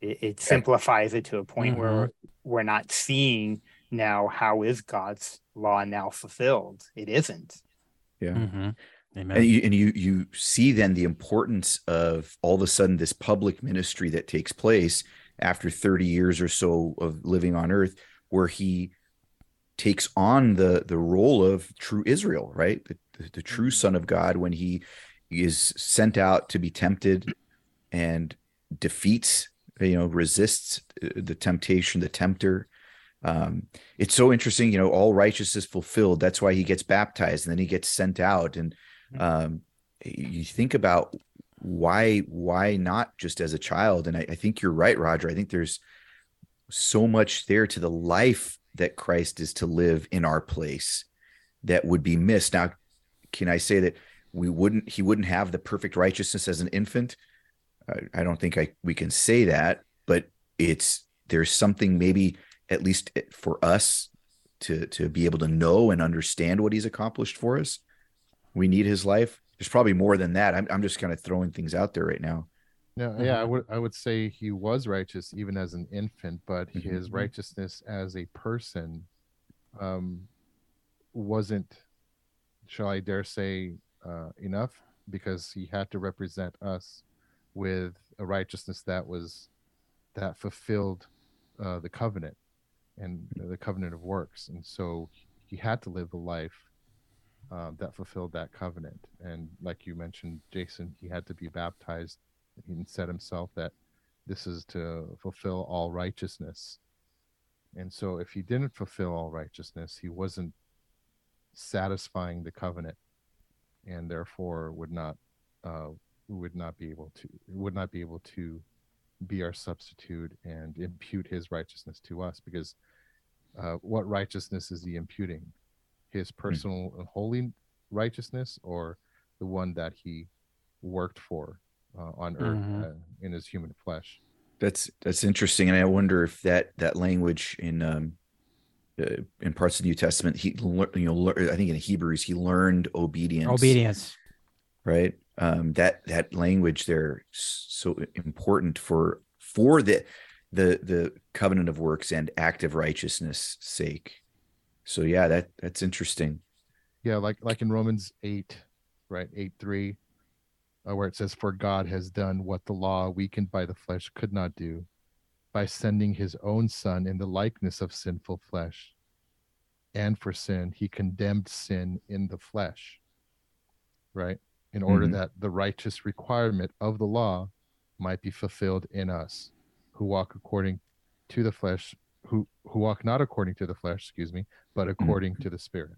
[0.00, 1.80] It, it simplifies it to a point mm-hmm.
[1.80, 2.10] where
[2.44, 6.84] we're not seeing now how is God's law now fulfilled.
[6.94, 7.62] It isn't.
[8.20, 8.30] Yeah.
[8.30, 8.68] Mm-hmm.
[9.18, 9.36] Amen.
[9.36, 13.12] And you, and you you see then the importance of all of a sudden this
[13.12, 15.02] public ministry that takes place
[15.40, 17.96] after 30 years or so of living on earth
[18.28, 18.90] where he
[19.76, 22.84] takes on the the role of true Israel, right?
[22.84, 24.84] The, the, the true son of God when he
[25.30, 27.32] is sent out to be tempted
[27.90, 28.34] and
[28.78, 29.48] defeats,
[29.80, 32.68] you know, resists the temptation, the tempter.
[33.24, 33.64] Um,
[33.98, 36.20] it's so interesting, you know, all righteousness fulfilled.
[36.20, 38.56] That's why he gets baptized and then he gets sent out.
[38.56, 38.87] And Mm-hmm.
[39.18, 39.62] Um,
[40.04, 41.14] you think about
[41.60, 44.06] why why not just as a child?
[44.06, 45.28] And I, I, think you're right roger.
[45.28, 45.80] I think there's
[46.70, 51.04] so much there to the life that christ is to live in our place
[51.64, 52.54] that would be missed.
[52.54, 52.72] Now
[53.32, 53.96] can i say that
[54.32, 57.16] we wouldn't he wouldn't have the perfect righteousness as an infant?
[57.88, 62.36] I, I don't think i we can say that but it's there's something maybe
[62.68, 64.08] at least for us
[64.60, 67.78] to to be able to know and understand what he's accomplished for us.
[68.58, 69.40] We need his life.
[69.58, 70.54] There's probably more than that.
[70.54, 72.48] I'm I'm just kind of throwing things out there right now.
[72.96, 76.68] No, yeah, I would I would say he was righteous even as an infant, but
[76.70, 76.82] Mhm.
[76.82, 79.04] his righteousness as a person
[79.80, 80.28] um
[81.12, 81.82] wasn't
[82.66, 87.02] shall I dare say uh enough because he had to represent us
[87.54, 89.48] with a righteousness that was
[90.14, 91.06] that fulfilled
[91.62, 92.36] uh the covenant
[92.98, 95.08] and the covenant of works and so
[95.46, 96.67] he had to live a life
[97.50, 102.18] um, that fulfilled that covenant and like you mentioned jason he had to be baptized
[102.68, 103.72] and said himself that
[104.28, 106.78] this is to fulfill all righteousness.
[107.74, 110.52] And so if he didn't fulfill all righteousness, he wasn't
[111.54, 112.96] satisfying the covenant
[113.86, 115.16] and therefore would not
[115.64, 115.88] uh,
[116.28, 118.60] would not be able to would not be able to
[119.26, 122.74] be our substitute and impute his righteousness to us because
[123.58, 125.40] uh, what righteousness is he imputing
[126.12, 127.52] his personal and holy
[127.90, 128.98] righteousness or
[129.40, 130.26] the one that he
[130.82, 131.60] worked for
[131.98, 132.84] uh, on earth Mhm.
[132.84, 134.20] uh, in his human flesh.
[134.60, 138.12] That's that's interesting, and I wonder if that that language in um
[139.00, 141.76] uh, in parts of the New Testament, he lear- you know lear- I think in
[141.76, 143.48] Hebrews he learned obedience.
[143.48, 144.16] Obedience.
[144.84, 145.16] right?
[145.38, 150.04] Um, that that language there is so important for for the
[150.52, 154.22] the the covenant of works and active righteousness sake.
[154.88, 156.40] So yeah, that that's interesting.
[157.04, 158.56] Yeah, like like in Romans eight,
[159.10, 159.96] right, eight three,
[160.88, 164.10] uh, where it says, "For God has done what the law, weakened by the flesh,
[164.14, 164.86] could not do,
[165.52, 168.94] by sending His own Son in the likeness of sinful flesh,
[169.92, 172.98] and for sin He condemned sin in the flesh."
[174.14, 174.38] Right,
[174.72, 175.12] in order Mhm.
[175.12, 177.50] that the righteous requirement of the law
[177.98, 179.52] might be fulfilled in us,
[179.92, 180.80] who walk according
[181.28, 181.94] to the flesh,
[182.26, 185.96] who who walk not according to the flesh, excuse me, but according to the Spirit.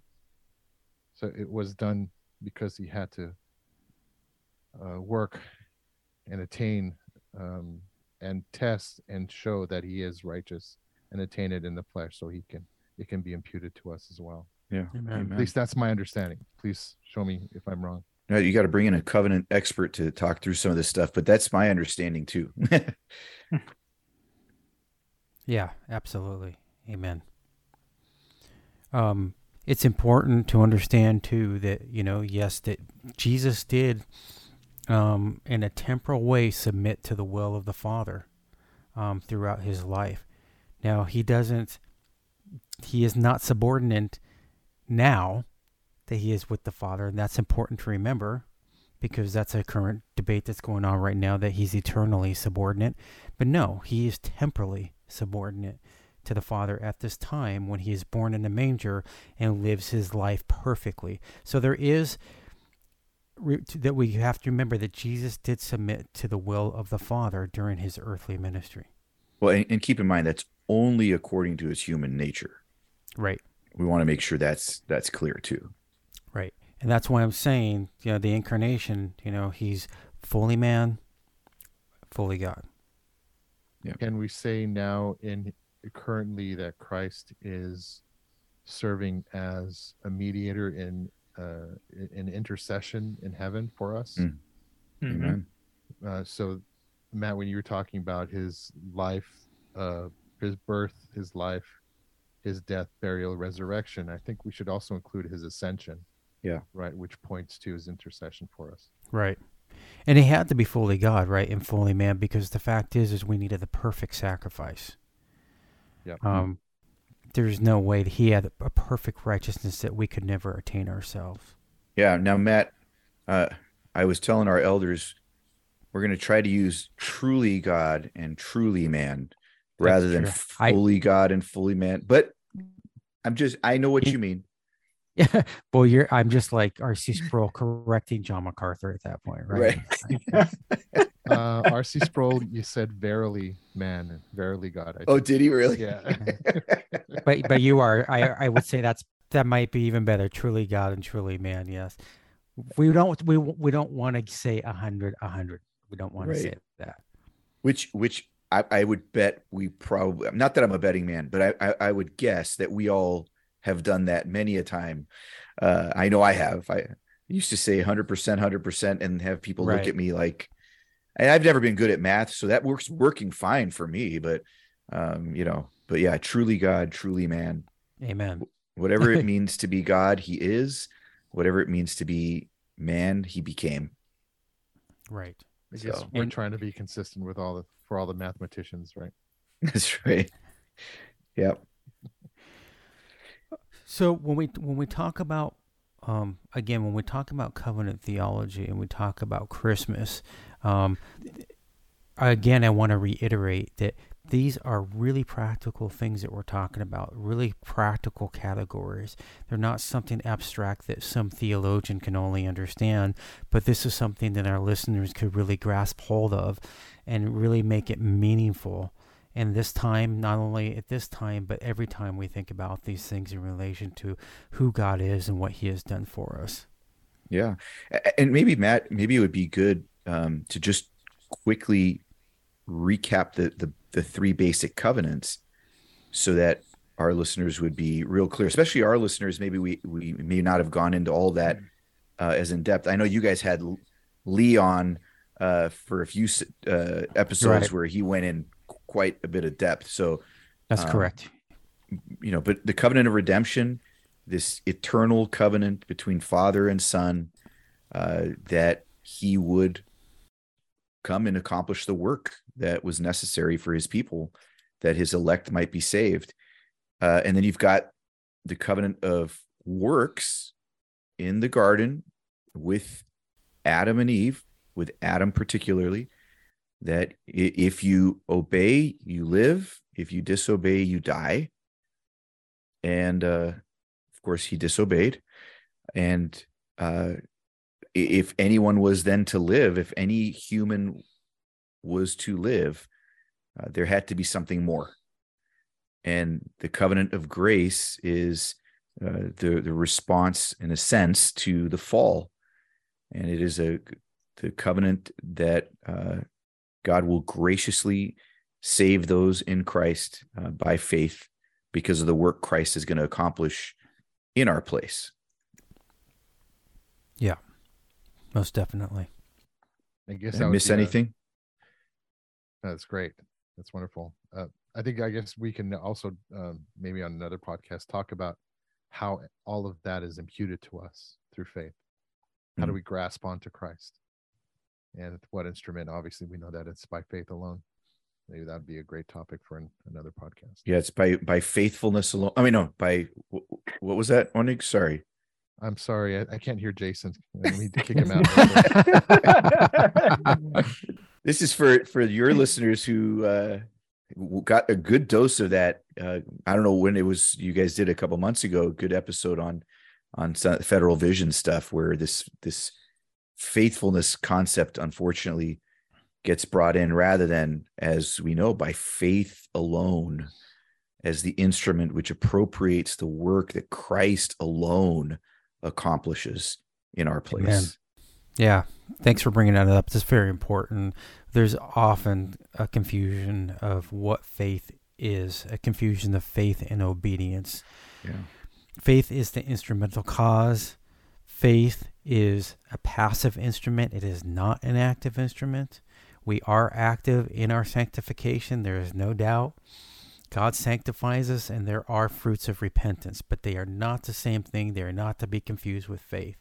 [1.14, 2.08] So it was done
[2.42, 3.32] because he had to
[4.82, 5.38] uh, work
[6.30, 6.94] and attain
[7.38, 7.80] um,
[8.20, 10.76] and test and show that he is righteous
[11.12, 12.64] and attain it in the flesh, so he can
[12.98, 14.46] it can be imputed to us as well.
[14.70, 15.30] Yeah, Amen.
[15.32, 16.38] At least that's my understanding.
[16.60, 18.04] Please show me if I'm wrong.
[18.28, 20.86] Now, you got to bring in a covenant expert to talk through some of this
[20.86, 22.52] stuff, but that's my understanding too.
[25.50, 26.58] Yeah, absolutely.
[26.88, 27.22] Amen.
[28.92, 29.34] Um,
[29.66, 32.78] it's important to understand too that you know, yes, that
[33.16, 34.04] Jesus did,
[34.88, 38.28] um, in a temporal way, submit to the will of the Father,
[38.94, 40.24] um, throughout his life.
[40.84, 41.80] Now he doesn't.
[42.84, 44.20] He is not subordinate
[44.88, 45.46] now
[46.06, 48.44] that he is with the Father, and that's important to remember
[49.00, 52.94] because that's a current debate that's going on right now that he's eternally subordinate.
[53.36, 55.78] But no, he is temporally subordinate
[56.24, 59.04] to the Father at this time when he is born in a manger
[59.38, 61.20] and lives his life perfectly.
[61.44, 62.18] So there is
[63.74, 67.48] that we have to remember that Jesus did submit to the will of the Father
[67.50, 68.86] during his earthly ministry.
[69.40, 72.62] well, and, and keep in mind that's only according to his human nature.
[73.16, 73.40] Right.
[73.76, 75.70] We want to make sure that's that's clear too.
[76.32, 76.54] Right.
[76.80, 79.88] And that's why I'm saying, you know, the incarnation, you know, he's
[80.22, 80.98] fully man,
[82.10, 82.64] fully God.
[83.98, 85.52] Can we say now in
[85.94, 88.02] currently that Christ is
[88.64, 91.74] serving as a mediator in uh,
[92.14, 94.16] in intercession in heaven for us?
[94.18, 94.36] Mm.
[95.02, 95.14] Mhm.
[95.14, 95.46] Amen.
[96.06, 96.60] Uh, so,
[97.12, 100.08] Matt, when you were talking about his life, uh,
[100.40, 101.64] his birth, his life,
[102.42, 106.04] his death, burial, resurrection, I think we should also include his ascension.
[106.42, 106.60] Yeah.
[106.72, 108.88] Right, which points to his intercession for us.
[109.12, 109.38] Right.
[110.06, 113.12] And he had to be fully God, right, and fully man, because the fact is,
[113.12, 114.96] is we needed the perfect sacrifice.
[116.04, 116.24] Yep.
[116.24, 116.58] Um,
[117.34, 121.54] there's no way that he had a perfect righteousness that we could never attain ourselves.
[121.96, 122.16] Yeah.
[122.16, 122.72] Now, Matt,
[123.28, 123.48] uh,
[123.94, 125.14] I was telling our elders
[125.92, 129.30] we're going to try to use truly God and truly man
[129.78, 130.32] rather than true.
[130.58, 132.04] I- fully God and fully man.
[132.06, 132.32] But
[133.24, 134.44] I'm just, I know what He- you mean.
[135.32, 135.42] Yeah.
[135.72, 136.08] Well, you're.
[136.10, 137.12] I'm just like R.C.
[137.12, 139.78] Sproul correcting John MacArthur at that point, right?
[141.30, 142.00] Uh, R.C.
[142.00, 144.96] Sproul, you said verily man, verily God.
[144.98, 145.26] I Oh, think.
[145.26, 145.78] did he really?
[145.80, 146.00] Yeah.
[147.24, 148.04] but but you are.
[148.08, 150.28] I I would say that's that might be even better.
[150.28, 151.68] Truly God and truly man.
[151.68, 151.96] Yes.
[152.76, 153.22] We don't.
[153.22, 155.14] We we don't want to say a hundred.
[155.22, 155.60] A hundred.
[155.90, 156.96] We don't want to say that.
[157.62, 161.42] which, which I, I would bet we probably, not that I'm a betting man, but
[161.60, 163.28] I, I, I would guess that we all
[163.60, 165.06] have done that many a time.
[165.60, 166.68] Uh, I know I have.
[166.70, 166.86] I
[167.28, 170.48] used to say 100%, 100%, and have people look at me like,
[171.16, 174.18] and I've never been good at math, so that works working fine for me.
[174.18, 174.42] But,
[174.92, 177.64] um, you know, but yeah, truly God, truly man.
[178.02, 178.42] Amen.
[178.76, 180.88] Whatever it means to be God, he is.
[181.30, 183.90] Whatever it means to be man, he became.
[185.10, 185.36] Right.
[185.72, 188.14] I guess So- we're And- trying to be consistent with all the for all the
[188.14, 189.12] mathematicians, right?
[189.62, 190.30] That's right.
[191.36, 191.60] Yep.
[193.92, 195.56] So when we when we talk about
[196.04, 200.22] um, again when we talk about covenant theology and we talk about Christmas,
[200.62, 200.96] um,
[202.16, 203.96] again I want to reiterate that
[204.28, 209.16] these are really practical things that we're talking about, really practical categories.
[209.48, 213.14] They're not something abstract that some theologian can only understand,
[213.50, 216.60] but this is something that our listeners could really grasp hold of
[217.08, 218.92] and really make it meaningful.
[219.40, 223.06] And this time, not only at this time, but every time we think about these
[223.06, 224.18] things in relation to
[224.50, 226.66] who God is and what He has done for us.
[227.30, 227.54] Yeah.
[228.18, 230.90] And maybe Matt, maybe it would be good um, to just
[231.30, 232.02] quickly
[232.68, 235.38] recap the, the the three basic covenants
[236.10, 236.62] so that
[236.98, 239.40] our listeners would be real clear, especially our listeners.
[239.40, 241.58] Maybe we we may not have gone into all that
[242.18, 242.86] uh, as in depth.
[242.86, 243.62] I know you guys had
[244.26, 244.98] Leon
[245.40, 246.28] uh, for a few
[246.66, 247.72] uh, episodes Right.
[247.72, 248.44] where he went in
[248.90, 249.86] quite a bit of depth.
[249.88, 250.22] So
[250.68, 251.28] That's Um, correct.
[252.20, 253.80] you know, but the covenant of redemption,
[254.26, 257.30] this eternal covenant between Father and Son,
[257.92, 259.82] uh, that He would
[261.02, 264.32] come and accomplish the work that was necessary for His people,
[264.80, 266.34] that His elect might be saved.
[267.00, 267.90] Uh, and then you've got
[268.44, 270.52] the covenant of works
[271.18, 272.04] in the garden
[272.54, 273.02] with
[273.64, 276.08] Adam and Eve, with Adam particularly,
[276.82, 279.80] that if you obey, you live.
[279.96, 281.50] If you disobey, you die.
[282.82, 283.52] And uh,
[284.14, 285.20] of course he disobeyed.
[285.94, 286.42] And
[286.78, 287.14] uh,
[287.94, 291.02] if anyone was then to live if any human
[291.82, 292.86] was to live
[293.58, 294.90] uh, there had to be something more.
[296.04, 298.54] And the covenant of grace is
[299.04, 302.30] uh, the the response in a sense to the fall.
[303.12, 303.80] And it is a
[304.36, 306.20] the covenant that uh,
[306.84, 308.16] God will graciously
[308.62, 311.28] save those in Christ uh, by faith
[311.72, 313.74] because of the work Christ is going to accomplish
[314.34, 315.12] in our place.
[317.18, 317.36] Yeah,
[318.34, 319.10] most definitely.
[320.08, 321.14] I guess Did I miss be a- anything?
[322.62, 323.12] That's great.
[323.56, 324.14] That's wonderful.
[324.36, 328.36] Uh, I think I guess we can also um, maybe on another podcast talk about
[328.90, 331.72] how all of that is imputed to us through faith.
[332.58, 332.76] How do Mhm.
[332.76, 333.98] we grasp onto Christ?
[334.98, 335.88] And what instrument?
[335.88, 337.62] Obviously, we know that it's by faith alone.
[338.28, 340.60] Maybe that'd be a great topic for an, another podcast.
[340.64, 342.32] Yeah, it's by by faithfulness alone.
[342.36, 344.62] I mean, no, by wh- wh- what was that, Onnig?
[344.62, 345.02] Sorry.
[345.62, 347.14] I'm sorry, I, I can't hear Jason.
[347.44, 348.26] I need to kick him out.
[351.22, 353.58] This is for for your listeners who uh,
[354.42, 355.82] got a good dose of that.
[356.00, 357.36] Uh, I don't know when it was.
[357.38, 358.70] You guys did a couple months ago.
[358.70, 359.62] Good episode on
[360.14, 362.72] on Federal Vision stuff where this this
[363.40, 365.60] faithfulness concept, unfortunately,
[366.24, 370.28] gets brought in rather than, as we know, by faith alone,
[371.02, 375.18] as the instrument which appropriates the work that Christ alone
[375.62, 376.58] accomplishes
[376.92, 377.44] in our place.
[377.44, 377.64] Amen.
[378.36, 378.62] Yeah.
[379.02, 379.88] Thanks for bringing that up.
[379.88, 380.94] That's very important.
[381.32, 387.64] There's often a confusion of what faith is, a confusion of faith and obedience.
[388.04, 388.12] Yeah.
[388.78, 390.76] Faith is the instrumental cause.
[391.40, 393.94] Faith is a passive instrument.
[393.94, 395.80] It is not an active instrument.
[396.22, 398.62] We are active in our sanctification.
[398.62, 399.54] There is no doubt.
[400.28, 404.42] God sanctifies us, and there are fruits of repentance, but they are not the same
[404.42, 404.74] thing.
[404.74, 406.36] They are not to be confused with faith.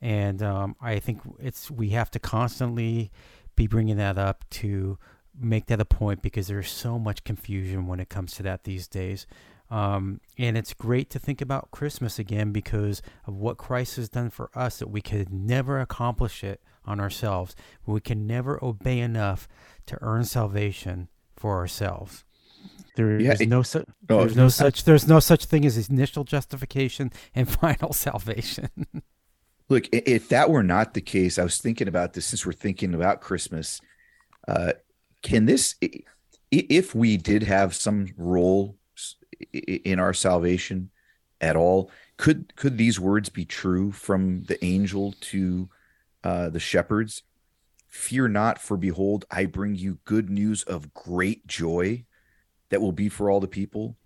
[0.00, 3.12] And um, I think it's we have to constantly
[3.56, 4.98] be bringing that up to
[5.38, 8.88] make that a point because there's so much confusion when it comes to that these
[8.88, 9.26] days.
[9.72, 14.28] Um, and it's great to think about Christmas again because of what Christ has done
[14.28, 17.56] for us that we could never accomplish it on ourselves.
[17.86, 19.48] We can never obey enough
[19.86, 22.24] to earn salvation for ourselves.
[22.96, 25.88] There is Yeah, it- no such Oh, there's no such there's no such thing as
[25.88, 28.68] initial justification and final salvation.
[29.70, 32.92] Look, if that were not the case, I was thinking about this since we're thinking
[32.94, 33.80] about Christmas.
[34.46, 34.72] Uh,
[35.22, 35.86] can this, i-
[36.52, 38.81] i- if we did have some role s- i-
[39.52, 40.90] in our salvation
[41.40, 45.68] at all, could could these words be true from the angel to
[46.22, 47.22] uh, the shepherds?
[47.88, 52.04] Fear not, for behold, I bring you good news of great joy
[52.70, 53.96] that will be for all the people.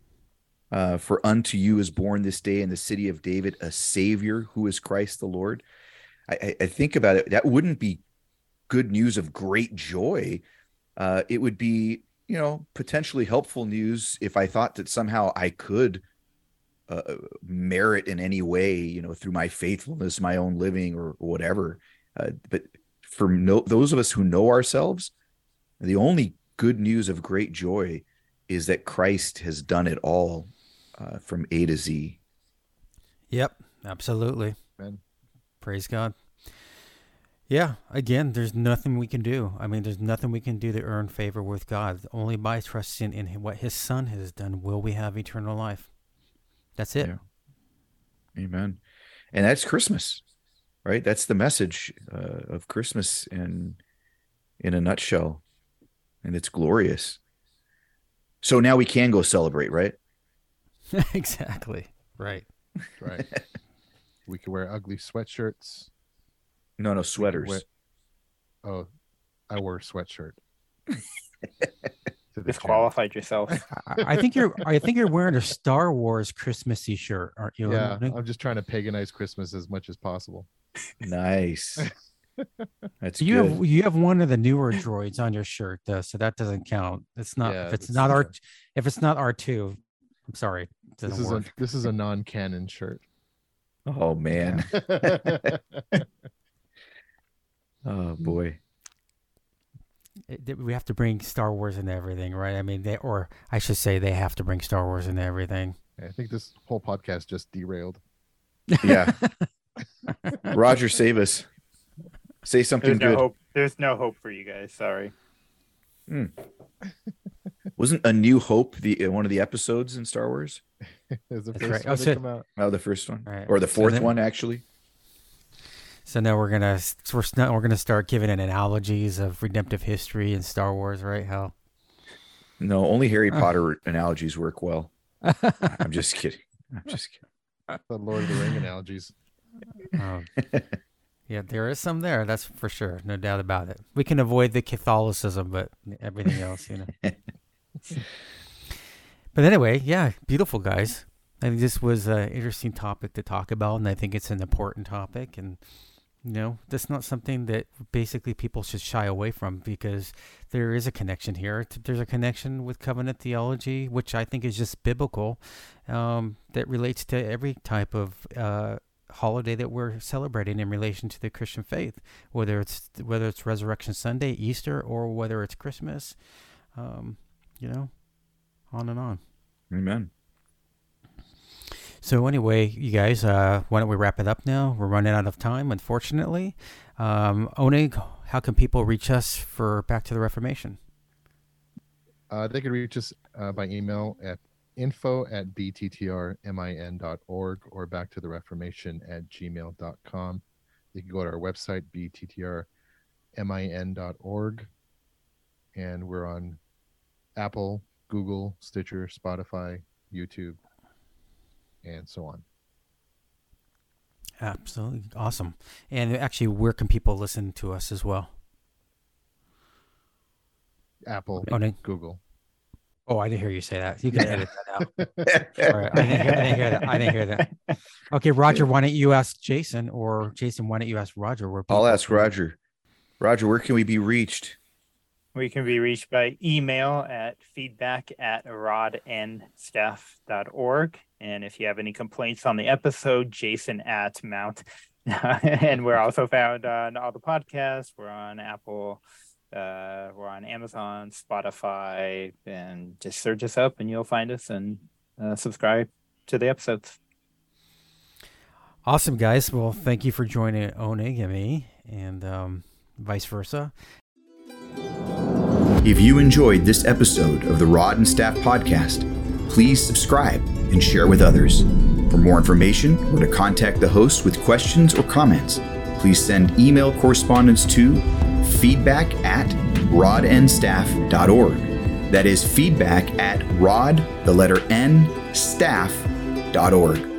[0.73, 4.49] Uh, for unto you is born this day in the city of David a Savior
[4.55, 5.63] who is Christ the Lord.
[6.29, 7.31] I, I, think about it.
[7.31, 8.01] That wouldn't be
[8.67, 10.41] good news of great joy.
[10.97, 15.51] Uh, it would be, you know, potentially helpful news if I thought that somehow I
[15.51, 16.03] could
[16.89, 21.29] uh, merit in any way, you know, through my faithfulness, my own living, or, or
[21.29, 21.79] whatever.
[22.19, 22.63] Uh, but
[23.03, 25.13] for no, those of us who know ourselves,
[25.81, 28.03] the only good news of great joy
[28.49, 30.49] is that Christ has done it all
[30.99, 32.21] uh, from A to Z.
[33.31, 34.55] Yep, absolutely.
[34.79, 34.99] Amen.
[35.61, 36.15] Praise God.
[37.49, 39.53] Yeah, again, there's nothing we can do.
[39.59, 42.01] I mean, there's nothing we can do to earn favor with God.
[42.13, 45.89] Only by trusting in what His Son has done will we have eternal life.
[46.75, 47.07] That's it.
[47.07, 48.45] Yeah.
[48.45, 48.79] Amen.
[49.33, 50.23] And that's Christmas,
[50.85, 51.05] right?
[51.05, 53.77] That's the message uh, of Christmas in
[54.59, 55.43] in a nutshell,
[56.25, 57.19] and it's glorious.
[58.41, 59.95] So now we can go celebrate, right?
[61.15, 61.89] exactly.
[62.19, 62.45] Right.
[63.01, 63.27] Right.
[64.27, 65.91] we can wear ugly sweatshirts.
[66.79, 67.49] No, no sweaters.
[67.49, 67.61] Wear,
[68.65, 68.87] oh,
[69.49, 70.33] I wore a sweatshirt.
[72.45, 73.51] Disqualified yourself.
[73.87, 74.55] I, I think you're.
[74.67, 77.73] I think you're wearing a Star Wars Christmassy shirt, aren't you?
[77.73, 80.47] Yeah, I'm just trying to paganize Christmas as much as possible.
[81.01, 81.79] Nice.
[83.01, 83.51] That's you good.
[83.51, 86.69] have you have one of the newer droids on your shirt though, so that doesn't
[86.69, 87.05] count.
[87.17, 88.31] It's not Yeah, if it's that's not R
[88.75, 89.75] if it's not R two.
[90.29, 90.69] I'm sorry,
[90.99, 93.01] This doesn't is a this is a non-canon shirt.
[93.87, 94.63] oh man.
[97.87, 98.19] Oh mm.
[98.19, 98.59] boy.
[100.29, 102.57] Eh, it- we have to bring Star Wars into everything, right?
[102.57, 105.77] I mean, they or I should say they have to bring Star Wars into everything.
[106.03, 107.99] I think this whole podcast just derailed.
[108.85, 109.13] Yeah.
[110.45, 111.45] Roger, save us.
[112.45, 113.37] Say something There's no hope.
[113.55, 114.73] There's no hope for you guys.
[114.73, 115.13] Sorry.
[116.09, 116.27] Hmm.
[117.77, 120.63] Wasn't A New Hope the uh, one of the episodes in Star Wars?
[121.31, 121.85] Is the That's first right.
[121.85, 122.47] one Oh, to so- come out?
[122.59, 123.47] Oh, the first one, Right.
[123.49, 124.63] or the So fourth then- one, actually.
[126.09, 126.79] So now we're gonna
[127.13, 131.27] we're we're gonna start giving it analogies of redemptive history and Star Wars, right?
[131.27, 131.53] How
[132.61, 133.41] No, only Harry Oh.
[133.41, 134.93] Potter analogies work well.
[135.23, 136.39] I'm just kidding.
[136.73, 137.81] I'm just kidding.
[137.89, 139.13] The Lord of the Ring analogies.
[139.99, 140.27] Um,
[141.29, 142.27] yeah, there is some there.
[142.27, 143.81] That's for sure, no doubt about it.
[143.95, 145.71] We can avoid the Catholicism, but
[146.03, 146.87] everything else, you know.
[149.33, 151.07] but anyway, yeah, beautiful guys.
[151.41, 154.43] I think this was an interesting topic to talk about, and I think it's an
[154.43, 155.39] important topic.
[155.39, 155.57] And
[156.27, 160.13] you know, that's not something that basically people should shy away from because
[160.51, 161.65] there is a connection here.
[161.85, 165.39] There's a connection with covenant theology, which I think is just biblical,
[165.87, 168.79] um, that relates to every type of uh,
[169.13, 172.01] holiday that we're celebrating in relation to the Christian faith,
[172.33, 176.17] whether it's whether it's Resurrection Sunday, Easter, or whether it's Christmas.
[176.77, 177.19] Um,
[177.61, 177.89] you know,
[178.73, 179.21] on and on.
[179.73, 180.11] Amen.
[182.07, 184.77] So anyway, you guys, uh, why don't we wrap it up now?
[184.79, 186.55] We're running out of time, unfortunately.
[187.01, 190.79] Um, Onnig, how can people reach us for Back to the Reformation?
[192.31, 194.39] Uh, they can reach us uh, by email at
[194.77, 200.43] info at bttrmin.org or back to the reformation at gmail.com.
[200.95, 201.83] They can go to our website,
[203.37, 204.67] bttrmin.org.
[205.75, 206.57] And we're on
[207.37, 209.81] Apple, Google, Stitcher, Spotify,
[210.15, 210.55] YouTube,
[211.87, 212.43] and so on.
[214.41, 215.55] Absolutely awesome.
[215.91, 218.29] And actually, where can people listen to us as well?
[221.07, 221.75] Apple, oh, Onnig.
[221.83, 222.19] Google.
[223.09, 224.03] Oh, I didn't hear you say that.
[224.03, 224.29] You can Yeah.
[224.33, 224.89] edit that out.
[225.73, 226.89] All right, I didn't, hear, I didn't hear that.
[226.89, 227.51] I didn't hear that.
[228.13, 231.51] Okay, Roger, why don't you ask Jason, or Jason, why don't you ask Roger?
[231.51, 232.57] Where I'll ask Roger.
[233.19, 234.59] Roger, where can we be reached?
[235.35, 240.99] We can be reached by email at feedback at rodnstaff.org.
[241.21, 244.63] And if you have any complaints on the episode, jason at mount.
[245.07, 247.93] and we're also found on all the podcasts.
[247.97, 249.01] We're on Apple,
[249.53, 254.79] uh, we're on Amazon, Spotify, and just search us up and you'll find us and
[255.23, 255.89] uh, subscribe
[256.27, 256.99] to the episodes.
[258.85, 259.53] Awesome, guys.
[259.53, 262.65] Well, thank you for joining Onnig and me, and um,
[262.99, 263.73] vice versa.
[265.85, 269.16] If you enjoyed this episode of the Rod and Staff Podcast,
[269.49, 270.41] please subscribe
[270.73, 271.63] and share with others.
[272.11, 275.61] For more information or to contact the host with questions or comments,
[275.99, 278.01] please send email correspondence to
[278.45, 279.49] feedback at
[279.91, 281.57] rodnstaff.org.
[282.13, 287.16] That is feedback at rod, the letter N, staff.org.